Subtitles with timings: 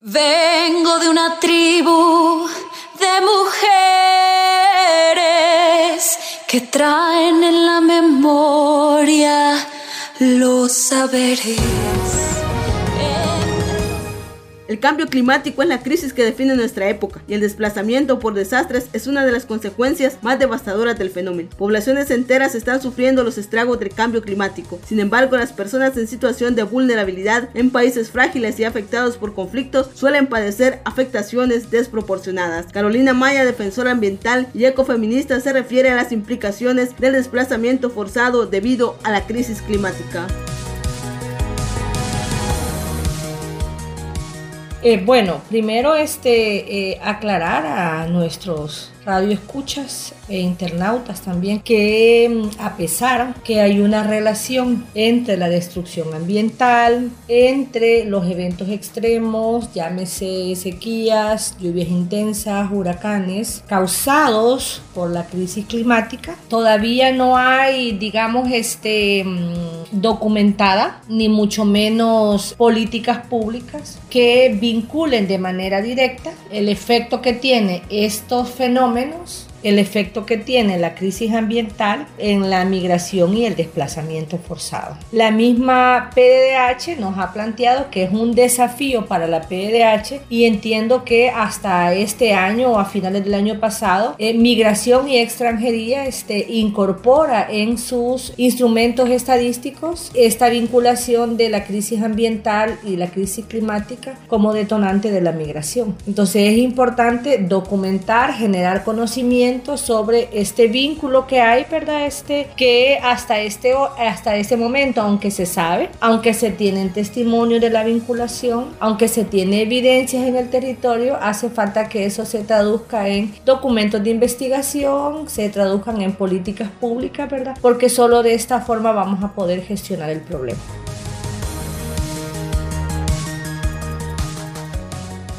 [0.00, 2.46] Vengo de una tribu
[3.00, 3.62] de mujeres
[6.46, 9.56] que traen en la memoria
[10.18, 12.35] los saberes.
[14.68, 18.88] El cambio climático es la crisis que define nuestra época y el desplazamiento por desastres
[18.92, 21.50] es una de las consecuencias más devastadoras del fenómeno.
[21.56, 24.80] Poblaciones enteras están sufriendo los estragos del cambio climático.
[24.84, 29.90] Sin embargo, las personas en situación de vulnerabilidad en países frágiles y afectados por conflictos
[29.94, 32.66] suelen padecer afectaciones desproporcionadas.
[32.72, 38.98] Carolina Maya, defensora ambiental y ecofeminista, se refiere a las implicaciones del desplazamiento forzado debido
[39.04, 40.26] a la crisis climática.
[44.88, 52.76] Eh, bueno, primero este, eh, aclarar a nuestros radioescuchas e internautas también que mm, a
[52.76, 61.56] pesar que hay una relación entre la destrucción ambiental, entre los eventos extremos, llámese sequías,
[61.58, 71.00] lluvias intensas, huracanes, causados por la crisis climática, todavía no hay, digamos, este, mm, documentada,
[71.08, 78.50] ni mucho menos políticas públicas que vinculen de manera directa el efecto que tiene estos
[78.50, 84.96] fenómenos el efecto que tiene la crisis ambiental en la migración y el desplazamiento forzado.
[85.10, 91.04] La misma PDH nos ha planteado que es un desafío para la PDH y entiendo
[91.04, 96.46] que hasta este año o a finales del año pasado, eh, migración y extranjería este,
[96.48, 104.16] incorpora en sus instrumentos estadísticos esta vinculación de la crisis ambiental y la crisis climática
[104.28, 105.96] como detonante de la migración.
[106.06, 112.06] Entonces es importante documentar, generar conocimiento, sobre este vínculo que hay, ¿verdad?
[112.06, 117.70] Este, que hasta este, hasta este momento, aunque se sabe, aunque se tienen testimonios de
[117.70, 123.08] la vinculación, aunque se tiene evidencias en el territorio, hace falta que eso se traduzca
[123.08, 127.56] en documentos de investigación, se traduzcan en políticas públicas, ¿verdad?
[127.60, 130.60] Porque solo de esta forma vamos a poder gestionar el problema.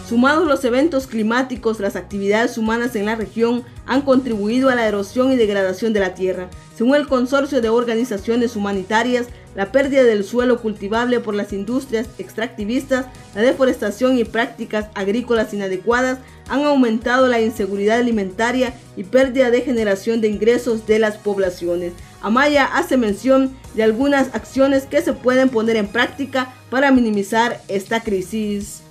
[0.07, 5.33] Sumados los eventos climáticos, las actividades humanas en la región han contribuido a la erosión
[5.33, 6.49] y degradación de la tierra.
[6.77, 13.07] Según el Consorcio de Organizaciones Humanitarias, la pérdida del suelo cultivable por las industrias extractivistas,
[13.35, 20.21] la deforestación y prácticas agrícolas inadecuadas han aumentado la inseguridad alimentaria y pérdida de generación
[20.21, 21.91] de ingresos de las poblaciones.
[22.21, 28.01] Amaya hace mención de algunas acciones que se pueden poner en práctica para minimizar esta
[28.03, 28.83] crisis.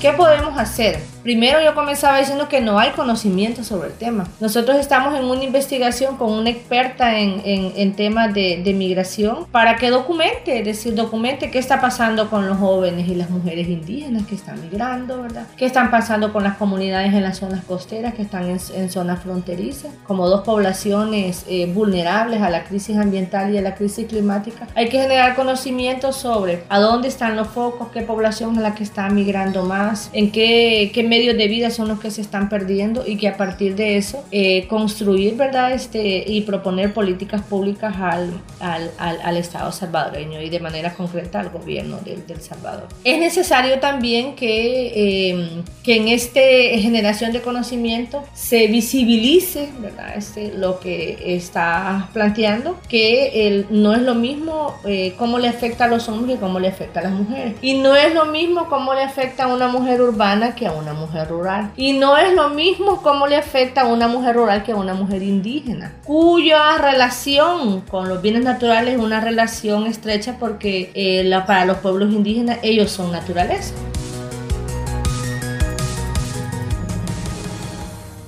[0.00, 1.00] ¿Qué podemos hacer?
[1.28, 4.26] Primero yo comenzaba diciendo que no hay conocimiento sobre el tema.
[4.40, 9.76] Nosotros estamos en una investigación con una experta en, en, temas de, de, migración para
[9.76, 14.26] que documente, es decir, documente qué está pasando con los jóvenes y las mujeres indígenas
[14.26, 15.46] que están migrando, ¿verdad?
[15.58, 19.22] ¿Qué están pasando con las comunidades en las zonas costeras que están en, en zonas
[19.22, 24.66] fronterizas, como dos poblaciones eh, vulnerables a la crisis ambiental y a la crisis climática?
[24.74, 28.82] Hay que generar conocimiento sobre a dónde están los focos, qué población es la que
[28.82, 33.04] está migrando más, en qué, qué medios de vida son los que se están perdiendo
[33.04, 35.72] y que a partir de eso eh, construir, ¿verdad?
[35.72, 41.50] Este, y proponer políticas públicas al, al, al, Estado salvadoreño y de manera concreta al
[41.50, 42.88] gobierno del, del Salvador.
[43.04, 50.16] Es necesario también que, eh, que en esta generación de conocimiento se visibilice, ¿verdad?
[50.16, 55.84] Este, lo que está planteando, que el, no es lo mismo eh, cómo le afecta
[55.84, 57.54] a los hombres y cómo le afecta a las mujeres.
[57.62, 60.92] Y no es lo mismo cómo le afecta a una mujer urbana que a una
[60.92, 61.72] mujer rural.
[61.76, 64.94] Y no es lo mismo cómo le afecta a una mujer rural que a una
[64.94, 71.64] mujer indígena, cuya relación con los bienes naturales es una relación estrecha porque eh, para
[71.64, 73.74] los pueblos indígenas ellos son naturaleza.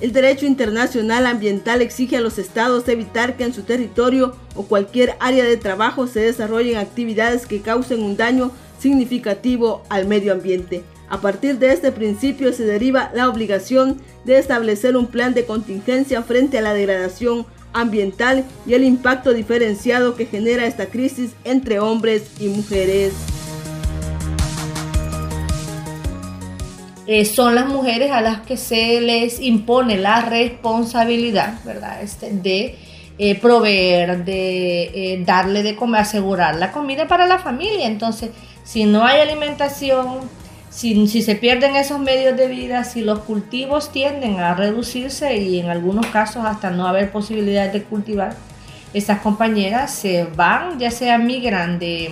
[0.01, 5.15] El derecho internacional ambiental exige a los estados evitar que en su territorio o cualquier
[5.19, 10.83] área de trabajo se desarrollen actividades que causen un daño significativo al medio ambiente.
[11.11, 16.23] A partir de este principio se deriva la obligación de establecer un plan de contingencia
[16.23, 22.31] frente a la degradación ambiental y el impacto diferenciado que genera esta crisis entre hombres
[22.39, 23.13] y mujeres.
[27.07, 32.01] Eh, son las mujeres a las que se les impone la responsabilidad, ¿verdad?
[32.01, 32.77] Este, de
[33.17, 37.87] eh, proveer, de eh, darle de comer, asegurar la comida para la familia.
[37.87, 38.29] Entonces,
[38.63, 40.21] si no hay alimentación,
[40.71, 45.69] si, se pierden esos medios de vida, si los cultivos tienden a reducirse y en
[45.69, 48.35] algunos casos hasta no haber posibilidad de cultivar,
[48.93, 52.09] esas compañeras se van, ya sea migran de,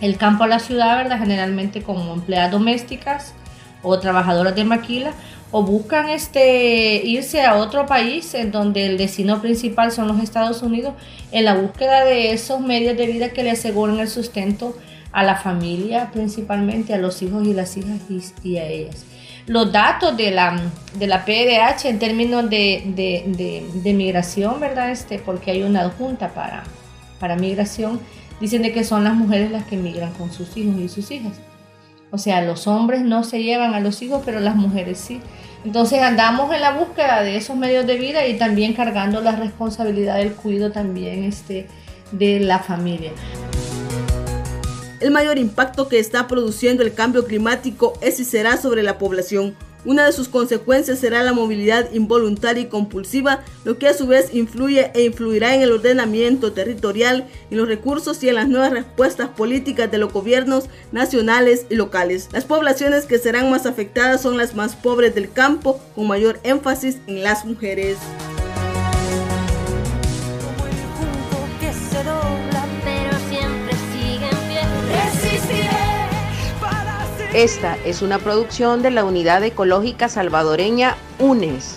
[0.00, 1.18] el campo a la ciudad, ¿verdad?
[1.18, 3.34] Generalmente como empleadas domésticas
[3.82, 5.12] o trabajadoras de maquila
[5.58, 10.60] o buscan este, irse a otro país en donde el destino principal son los Estados
[10.60, 10.92] Unidos
[11.32, 14.76] en la búsqueda de esos medios de vida que le aseguren el sustento
[15.12, 18.02] a la familia, principalmente a los hijos y las hijas
[18.44, 19.06] y, a ellas.
[19.46, 20.60] Los datos de la,
[20.98, 22.82] de la PDH en términos de,
[23.82, 24.90] de, migración, ¿verdad?
[24.90, 26.64] Este, porque hay una adjunta para,
[27.18, 27.98] para migración,
[28.42, 31.32] dicen de que son las mujeres las que migran con sus hijos y sus hijas.
[32.10, 35.20] O sea, los hombres no se llevan a los hijos, pero las mujeres sí.
[35.64, 40.18] Entonces andamos en la búsqueda de esos medios de vida y también cargando la responsabilidad
[40.18, 41.66] del cuidado también este,
[42.12, 43.10] de la familia.
[45.00, 49.56] El mayor impacto que está produciendo el cambio climático es y será sobre la población.
[49.86, 54.34] Una de sus consecuencias será la movilidad involuntaria y compulsiva, lo que a su vez
[54.34, 59.28] influye e influirá en el ordenamiento territorial, en los recursos y en las nuevas respuestas
[59.28, 62.28] políticas de los gobiernos nacionales y locales.
[62.32, 66.98] Las poblaciones que serán más afectadas son las más pobres del campo, con mayor énfasis
[67.06, 67.96] en las mujeres.
[77.36, 81.76] Esta es una producción de la Unidad Ecológica Salvadoreña UNES.